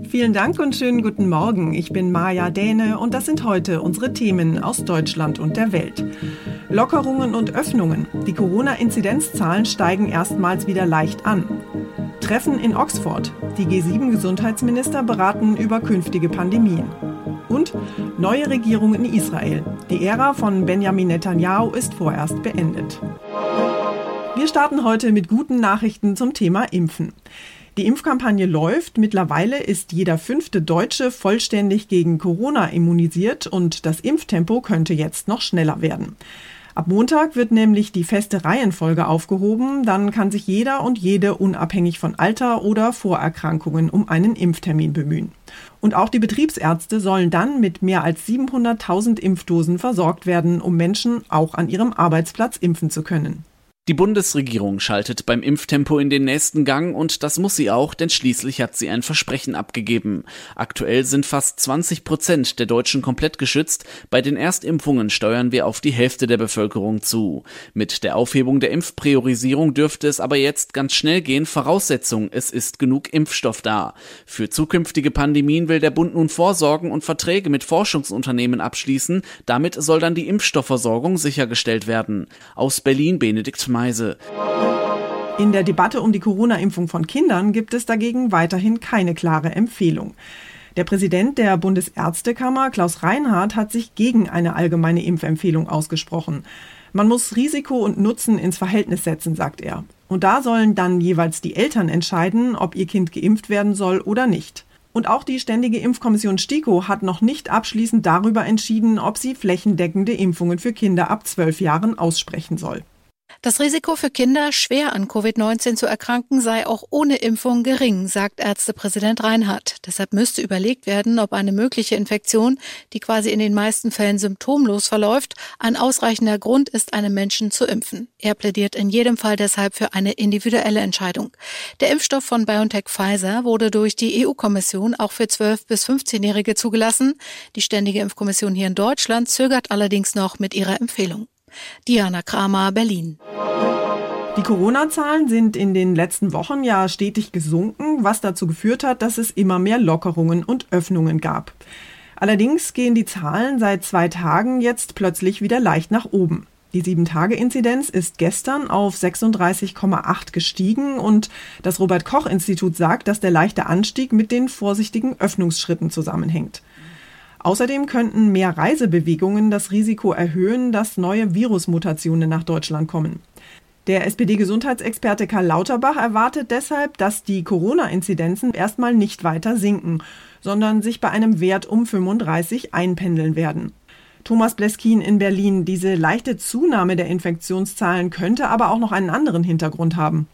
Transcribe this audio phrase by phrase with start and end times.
[0.00, 1.74] Vielen Dank und schönen guten Morgen.
[1.74, 6.02] Ich bin Maja Däne und das sind heute unsere Themen aus Deutschland und der Welt.
[6.70, 8.06] Lockerungen und Öffnungen.
[8.26, 11.44] Die Corona-Inzidenzzahlen steigen erstmals wieder leicht an.
[12.20, 13.32] Treffen in Oxford.
[13.58, 16.88] Die G7-Gesundheitsminister beraten über künftige Pandemien.
[17.50, 17.74] Und
[18.18, 19.62] neue Regierung in Israel.
[19.90, 22.98] Die Ära von Benjamin Netanyahu ist vorerst beendet.
[24.36, 27.12] Wir starten heute mit guten Nachrichten zum Thema Impfen.
[27.78, 28.98] Die Impfkampagne läuft.
[28.98, 35.40] Mittlerweile ist jeder fünfte Deutsche vollständig gegen Corona immunisiert und das Impftempo könnte jetzt noch
[35.40, 36.16] schneller werden.
[36.74, 39.84] Ab Montag wird nämlich die feste Reihenfolge aufgehoben.
[39.84, 45.32] Dann kann sich jeder und jede unabhängig von Alter oder Vorerkrankungen um einen Impftermin bemühen.
[45.80, 51.22] Und auch die Betriebsärzte sollen dann mit mehr als 700.000 Impfdosen versorgt werden, um Menschen
[51.28, 53.44] auch an ihrem Arbeitsplatz impfen zu können.
[53.88, 58.10] Die Bundesregierung schaltet beim Impftempo in den nächsten Gang und das muss sie auch, denn
[58.10, 60.22] schließlich hat sie ein Versprechen abgegeben.
[60.54, 63.84] Aktuell sind fast 20 Prozent der Deutschen komplett geschützt.
[64.08, 67.42] Bei den Erstimpfungen steuern wir auf die Hälfte der Bevölkerung zu.
[67.74, 71.44] Mit der Aufhebung der Impfpriorisierung dürfte es aber jetzt ganz schnell gehen.
[71.44, 73.94] Voraussetzung, es ist genug Impfstoff da.
[74.26, 79.22] Für zukünftige Pandemien will der Bund nun vorsorgen und Verträge mit Forschungsunternehmen abschließen.
[79.44, 82.28] Damit soll dann die Impfstoffversorgung sichergestellt werden.
[82.54, 84.16] Aus Berlin Benedikt Meise.
[85.38, 90.14] In der Debatte um die Corona-Impfung von Kindern gibt es dagegen weiterhin keine klare Empfehlung.
[90.76, 96.44] Der Präsident der Bundesärztekammer, Klaus Reinhardt, hat sich gegen eine allgemeine Impfempfehlung ausgesprochen.
[96.92, 99.84] Man muss Risiko und Nutzen ins Verhältnis setzen, sagt er.
[100.08, 104.26] Und da sollen dann jeweils die Eltern entscheiden, ob ihr Kind geimpft werden soll oder
[104.26, 104.64] nicht.
[104.92, 110.12] Und auch die Ständige Impfkommission STIKO hat noch nicht abschließend darüber entschieden, ob sie flächendeckende
[110.12, 112.82] Impfungen für Kinder ab zwölf Jahren aussprechen soll.
[113.44, 118.38] Das Risiko für Kinder, schwer an Covid-19 zu erkranken, sei auch ohne Impfung gering, sagt
[118.38, 119.78] Ärztepräsident Reinhardt.
[119.84, 122.60] Deshalb müsste überlegt werden, ob eine mögliche Infektion,
[122.92, 127.64] die quasi in den meisten Fällen symptomlos verläuft, ein ausreichender Grund ist, einen Menschen zu
[127.64, 128.06] impfen.
[128.16, 131.32] Er plädiert in jedem Fall deshalb für eine individuelle Entscheidung.
[131.80, 137.14] Der Impfstoff von BioNTech Pfizer wurde durch die EU-Kommission auch für 12- bis 15-Jährige zugelassen.
[137.56, 141.26] Die Ständige Impfkommission hier in Deutschland zögert allerdings noch mit ihrer Empfehlung.
[141.88, 143.18] Diana Kramer, Berlin.
[144.36, 149.18] Die Corona-Zahlen sind in den letzten Wochen ja stetig gesunken, was dazu geführt hat, dass
[149.18, 151.52] es immer mehr Lockerungen und Öffnungen gab.
[152.16, 156.46] Allerdings gehen die Zahlen seit zwei Tagen jetzt plötzlich wieder leicht nach oben.
[156.72, 161.28] Die 7-Tage-Inzidenz ist gestern auf 36,8 gestiegen und
[161.62, 166.62] das Robert Koch-Institut sagt, dass der leichte Anstieg mit den vorsichtigen Öffnungsschritten zusammenhängt.
[167.42, 173.20] Außerdem könnten mehr Reisebewegungen das Risiko erhöhen, dass neue Virusmutationen nach Deutschland kommen.
[173.88, 179.98] Der SPD-Gesundheitsexperte Karl Lauterbach erwartet deshalb, dass die Corona-Inzidenzen erstmal nicht weiter sinken,
[180.40, 183.72] sondern sich bei einem Wert um 35 einpendeln werden.
[184.22, 189.42] Thomas Bleskin in Berlin, diese leichte Zunahme der Infektionszahlen könnte aber auch noch einen anderen
[189.42, 190.28] Hintergrund haben.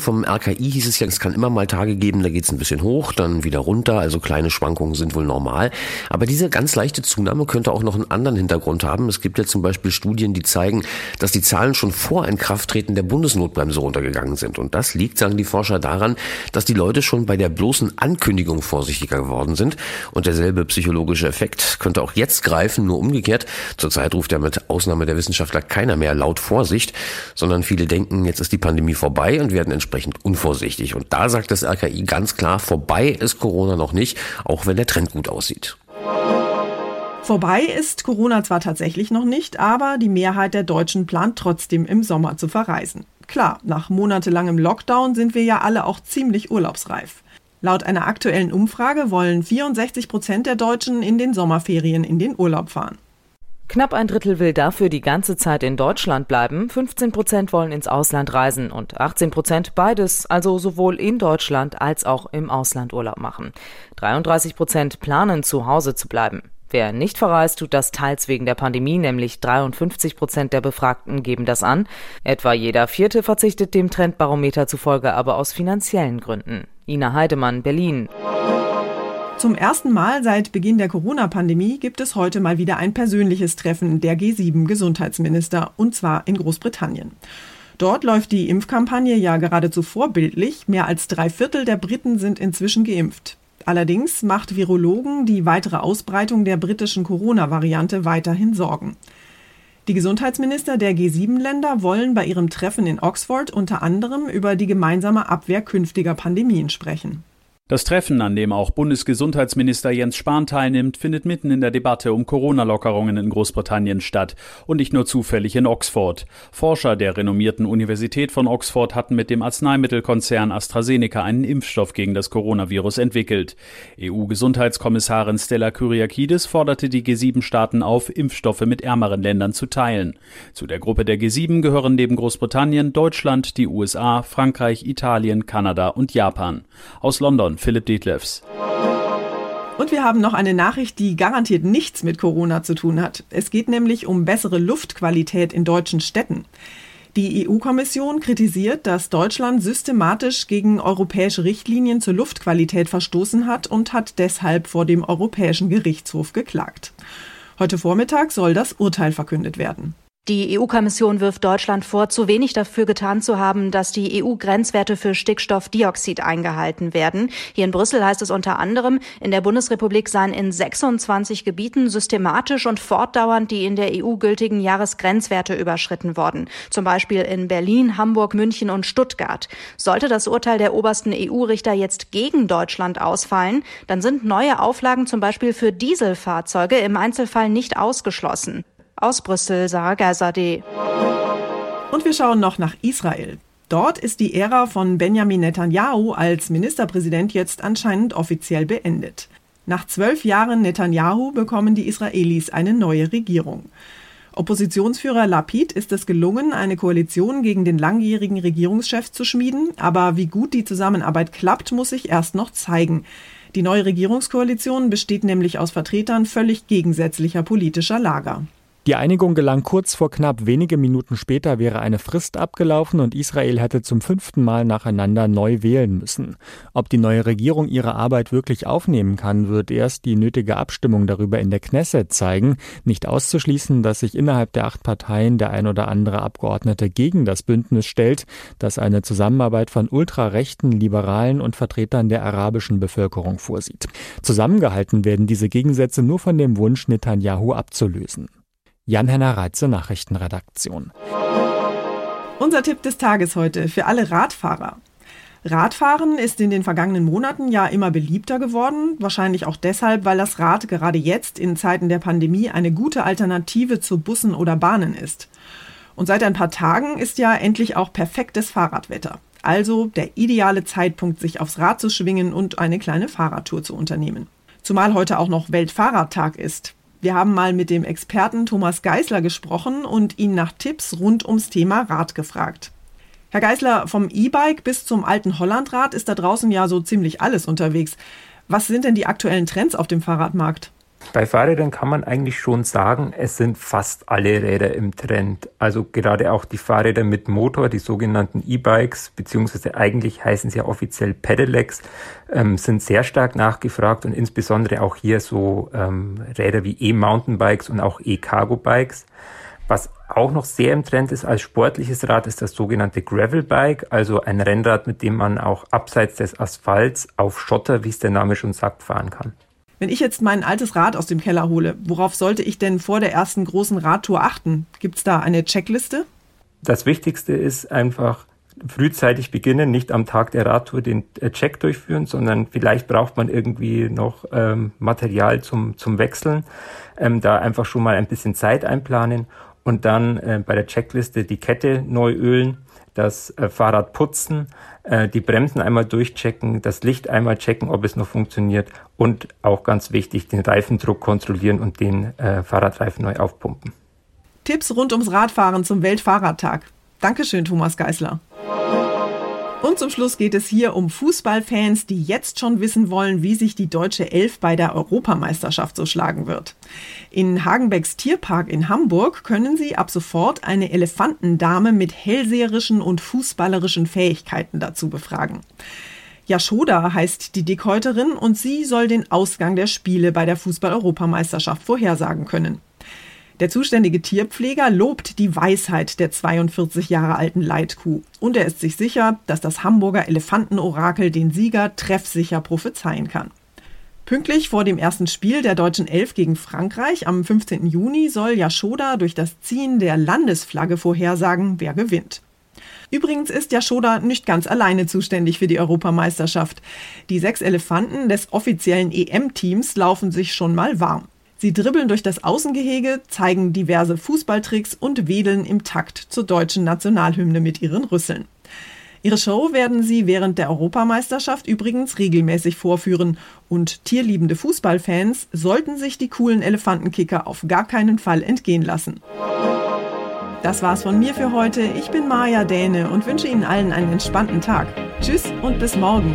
[0.00, 2.56] Vom RKI hieß es ja, es kann immer mal Tage geben, da geht es ein
[2.56, 5.70] bisschen hoch, dann wieder runter, also kleine Schwankungen sind wohl normal.
[6.08, 9.08] Aber diese ganz leichte Zunahme könnte auch noch einen anderen Hintergrund haben.
[9.10, 10.82] Es gibt ja zum Beispiel Studien, die zeigen,
[11.18, 14.58] dass die Zahlen schon vor Inkrafttreten der Bundesnotbremse runtergegangen sind.
[14.58, 16.16] Und das liegt, sagen die Forscher, daran,
[16.52, 19.76] dass die Leute schon bei der bloßen Ankündigung vorsichtiger geworden sind.
[20.12, 23.44] Und derselbe psychologische Effekt könnte auch jetzt greifen, nur umgekehrt.
[23.76, 26.94] Zurzeit ruft ja mit Ausnahme der Wissenschaftler keiner mehr laut Vorsicht,
[27.34, 30.94] sondern viele denken, jetzt ist die Pandemie vorbei und werden entsprechend entsprechend unvorsichtig.
[30.94, 34.86] Und da sagt das RKI ganz klar, vorbei ist Corona noch nicht, auch wenn der
[34.86, 35.76] Trend gut aussieht.
[37.22, 42.02] Vorbei ist Corona zwar tatsächlich noch nicht, aber die Mehrheit der Deutschen plant trotzdem im
[42.02, 43.04] Sommer zu verreisen.
[43.26, 47.22] Klar, nach monatelangem Lockdown sind wir ja alle auch ziemlich urlaubsreif.
[47.60, 52.70] Laut einer aktuellen Umfrage wollen 64 Prozent der Deutschen in den Sommerferien in den Urlaub
[52.70, 52.98] fahren.
[53.70, 57.86] Knapp ein Drittel will dafür die ganze Zeit in Deutschland bleiben, 15 Prozent wollen ins
[57.86, 63.18] Ausland reisen und 18 Prozent beides, also sowohl in Deutschland als auch im Ausland Urlaub
[63.18, 63.52] machen.
[63.94, 66.42] 33 Prozent planen zu Hause zu bleiben.
[66.68, 71.44] Wer nicht verreist, tut das teils wegen der Pandemie, nämlich 53 Prozent der Befragten geben
[71.44, 71.86] das an.
[72.24, 76.66] Etwa jeder Vierte verzichtet dem Trendbarometer zufolge aber aus finanziellen Gründen.
[76.88, 78.08] Ina Heidemann, Berlin.
[79.40, 83.98] Zum ersten Mal seit Beginn der Corona-Pandemie gibt es heute mal wieder ein persönliches Treffen
[83.98, 87.12] der G7-Gesundheitsminister, und zwar in Großbritannien.
[87.78, 90.68] Dort läuft die Impfkampagne ja geradezu vorbildlich.
[90.68, 93.38] Mehr als drei Viertel der Briten sind inzwischen geimpft.
[93.64, 98.98] Allerdings macht Virologen die weitere Ausbreitung der britischen Corona-Variante weiterhin Sorgen.
[99.88, 105.30] Die Gesundheitsminister der G7-Länder wollen bei ihrem Treffen in Oxford unter anderem über die gemeinsame
[105.30, 107.24] Abwehr künftiger Pandemien sprechen.
[107.70, 112.26] Das Treffen, an dem auch Bundesgesundheitsminister Jens Spahn teilnimmt, findet mitten in der Debatte um
[112.26, 114.34] Corona-Lockerungen in Großbritannien statt
[114.66, 116.26] und nicht nur zufällig in Oxford.
[116.50, 122.28] Forscher der renommierten Universität von Oxford hatten mit dem Arzneimittelkonzern AstraZeneca einen Impfstoff gegen das
[122.28, 123.54] Coronavirus entwickelt.
[124.00, 130.18] EU-Gesundheitskommissarin Stella Kyriakides forderte die G7-Staaten auf, Impfstoffe mit ärmeren Ländern zu teilen.
[130.54, 136.14] Zu der Gruppe der G7 gehören neben Großbritannien Deutschland, die USA, Frankreich, Italien, Kanada und
[136.14, 136.64] Japan.
[137.00, 138.42] Aus London Philipp Dietlefs.
[139.78, 143.24] Und wir haben noch eine Nachricht, die garantiert nichts mit Corona zu tun hat.
[143.30, 146.44] Es geht nämlich um bessere Luftqualität in deutschen Städten.
[147.16, 154.18] Die EU-Kommission kritisiert, dass Deutschland systematisch gegen europäische Richtlinien zur Luftqualität verstoßen hat und hat
[154.18, 156.92] deshalb vor dem Europäischen Gerichtshof geklagt.
[157.58, 159.94] Heute Vormittag soll das Urteil verkündet werden.
[160.30, 165.16] Die EU-Kommission wirft Deutschland vor, zu wenig dafür getan zu haben, dass die EU-Grenzwerte für
[165.16, 167.30] Stickstoffdioxid eingehalten werden.
[167.52, 172.66] Hier in Brüssel heißt es unter anderem, in der Bundesrepublik seien in 26 Gebieten systematisch
[172.66, 176.48] und fortdauernd die in der EU gültigen Jahresgrenzwerte überschritten worden.
[176.70, 179.48] Zum Beispiel in Berlin, Hamburg, München und Stuttgart.
[179.76, 185.18] Sollte das Urteil der obersten EU-Richter jetzt gegen Deutschland ausfallen, dann sind neue Auflagen zum
[185.18, 188.64] Beispiel für Dieselfahrzeuge im Einzelfall nicht ausgeschlossen.
[189.02, 190.62] Aus Brüssel, Sarah Gersade.
[191.90, 193.38] Und wir schauen noch nach Israel.
[193.70, 199.28] Dort ist die Ära von Benjamin Netanyahu als Ministerpräsident jetzt anscheinend offiziell beendet.
[199.64, 203.70] Nach zwölf Jahren Netanyahu bekommen die Israelis eine neue Regierung.
[204.32, 210.26] Oppositionsführer Lapid ist es gelungen, eine Koalition gegen den langjährigen Regierungschef zu schmieden, aber wie
[210.26, 213.06] gut die Zusammenarbeit klappt, muss sich erst noch zeigen.
[213.54, 218.44] Die neue Regierungskoalition besteht nämlich aus Vertretern völlig gegensätzlicher politischer Lager.
[218.90, 223.60] Die Einigung gelang kurz vor knapp wenige Minuten später wäre eine Frist abgelaufen und Israel
[223.60, 226.34] hätte zum fünften Mal nacheinander neu wählen müssen.
[226.74, 231.38] Ob die neue Regierung ihre Arbeit wirklich aufnehmen kann, wird erst die nötige Abstimmung darüber
[231.38, 232.56] in der Knesset zeigen.
[232.82, 237.44] Nicht auszuschließen, dass sich innerhalb der acht Parteien der ein oder andere Abgeordnete gegen das
[237.44, 238.26] Bündnis stellt,
[238.58, 243.86] das eine Zusammenarbeit von ultrarechten, Liberalen und Vertretern der arabischen Bevölkerung vorsieht.
[244.22, 248.26] Zusammengehalten werden diese Gegensätze nur von dem Wunsch, Netanyahu abzulösen.
[248.90, 250.90] Jan-Henner Reitze, Nachrichtenredaktion.
[252.40, 254.78] Unser Tipp des Tages heute für alle Radfahrer.
[255.44, 260.40] Radfahren ist in den vergangenen Monaten ja immer beliebter geworden, wahrscheinlich auch deshalb, weil das
[260.40, 265.28] Rad gerade jetzt in Zeiten der Pandemie eine gute Alternative zu Bussen oder Bahnen ist.
[265.94, 269.20] Und seit ein paar Tagen ist ja endlich auch perfektes Fahrradwetter.
[269.40, 274.26] Also der ideale Zeitpunkt, sich aufs Rad zu schwingen und eine kleine Fahrradtour zu unternehmen.
[274.62, 276.74] Zumal heute auch noch Weltfahrradtag ist.
[277.02, 281.48] Wir haben mal mit dem Experten Thomas Geisler gesprochen und ihn nach Tipps rund ums
[281.48, 282.72] Thema Rad gefragt.
[283.30, 287.46] Herr Geisler, vom E-Bike bis zum alten Hollandrad ist da draußen ja so ziemlich alles
[287.46, 287.96] unterwegs.
[288.48, 290.72] Was sind denn die aktuellen Trends auf dem Fahrradmarkt?
[291.12, 295.48] Bei Fahrrädern kann man eigentlich schon sagen, es sind fast alle Räder im Trend.
[295.58, 300.66] Also gerade auch die Fahrräder mit Motor, die sogenannten E-Bikes, beziehungsweise eigentlich heißen sie ja
[300.66, 301.82] offiziell Pedelecs,
[302.30, 307.80] ähm, sind sehr stark nachgefragt und insbesondere auch hier so ähm, Räder wie E-Mountainbikes und
[307.80, 309.06] auch E-Cargo-Bikes.
[309.66, 314.20] Was auch noch sehr im Trend ist als sportliches Rad, ist das sogenannte Gravelbike, also
[314.20, 318.36] ein Rennrad, mit dem man auch abseits des Asphalts auf Schotter, wie es der Name
[318.36, 319.32] schon sagt, fahren kann.
[319.80, 323.00] Wenn ich jetzt mein altes Rad aus dem Keller hole, worauf sollte ich denn vor
[323.00, 324.66] der ersten großen Radtour achten?
[324.78, 326.04] Gibt es da eine Checkliste?
[326.62, 328.26] Das Wichtigste ist einfach
[328.68, 333.30] frühzeitig beginnen, nicht am Tag der Radtour den äh, Check durchführen, sondern vielleicht braucht man
[333.30, 336.44] irgendwie noch ähm, Material zum, zum Wechseln.
[336.98, 339.28] Ähm, da einfach schon mal ein bisschen Zeit einplanen
[339.64, 342.58] und dann äh, bei der Checkliste die Kette neu ölen
[342.94, 344.48] das äh, Fahrrad putzen,
[344.82, 349.62] äh, die Bremsen einmal durchchecken, das Licht einmal checken, ob es noch funktioniert und auch
[349.62, 353.72] ganz wichtig, den Reifendruck kontrollieren und den äh, Fahrradreifen neu aufpumpen.
[354.44, 356.62] Tipps rund ums Radfahren zum Weltfahrradtag.
[357.00, 358.20] Dankeschön, Thomas Geisler.
[359.70, 363.54] Und zum Schluss geht es hier um Fußballfans, die jetzt schon wissen wollen, wie sich
[363.54, 366.56] die deutsche Elf bei der Europameisterschaft so schlagen wird.
[367.12, 373.86] In Hagenbecks Tierpark in Hamburg können Sie ab sofort eine Elefantendame mit hellseherischen und fußballerischen
[373.86, 375.42] Fähigkeiten dazu befragen.
[376.26, 382.24] Yashoda heißt die Dickhäuterin und sie soll den Ausgang der Spiele bei der Fußball-Europameisterschaft vorhersagen
[382.24, 382.60] können.
[383.40, 388.76] Der zuständige Tierpfleger lobt die Weisheit der 42 Jahre alten Leitkuh und er ist sich
[388.76, 393.30] sicher, dass das Hamburger Elefantenorakel den Sieger treffsicher prophezeien kann.
[394.04, 397.64] Pünktlich vor dem ersten Spiel der deutschen Elf gegen Frankreich am 15.
[397.64, 402.20] Juni soll Yashoda durch das Ziehen der Landesflagge vorhersagen, wer gewinnt.
[402.90, 406.60] Übrigens ist Yashoda nicht ganz alleine zuständig für die Europameisterschaft.
[407.08, 411.08] Die sechs Elefanten des offiziellen EM-Teams laufen sich schon mal warm.
[411.40, 417.40] Sie dribbeln durch das Außengehege, zeigen diverse Fußballtricks und wedeln im Takt zur deutschen Nationalhymne
[417.40, 418.26] mit ihren Rüsseln.
[419.02, 423.16] Ihre Show werden sie während der Europameisterschaft übrigens regelmäßig vorführen
[423.48, 429.00] und tierliebende Fußballfans sollten sich die coolen Elefantenkicker auf gar keinen Fall entgehen lassen.
[430.42, 431.62] Das war's von mir für heute.
[431.62, 434.68] Ich bin Maja Däne und wünsche Ihnen allen einen entspannten Tag.
[435.00, 436.14] Tschüss und bis morgen.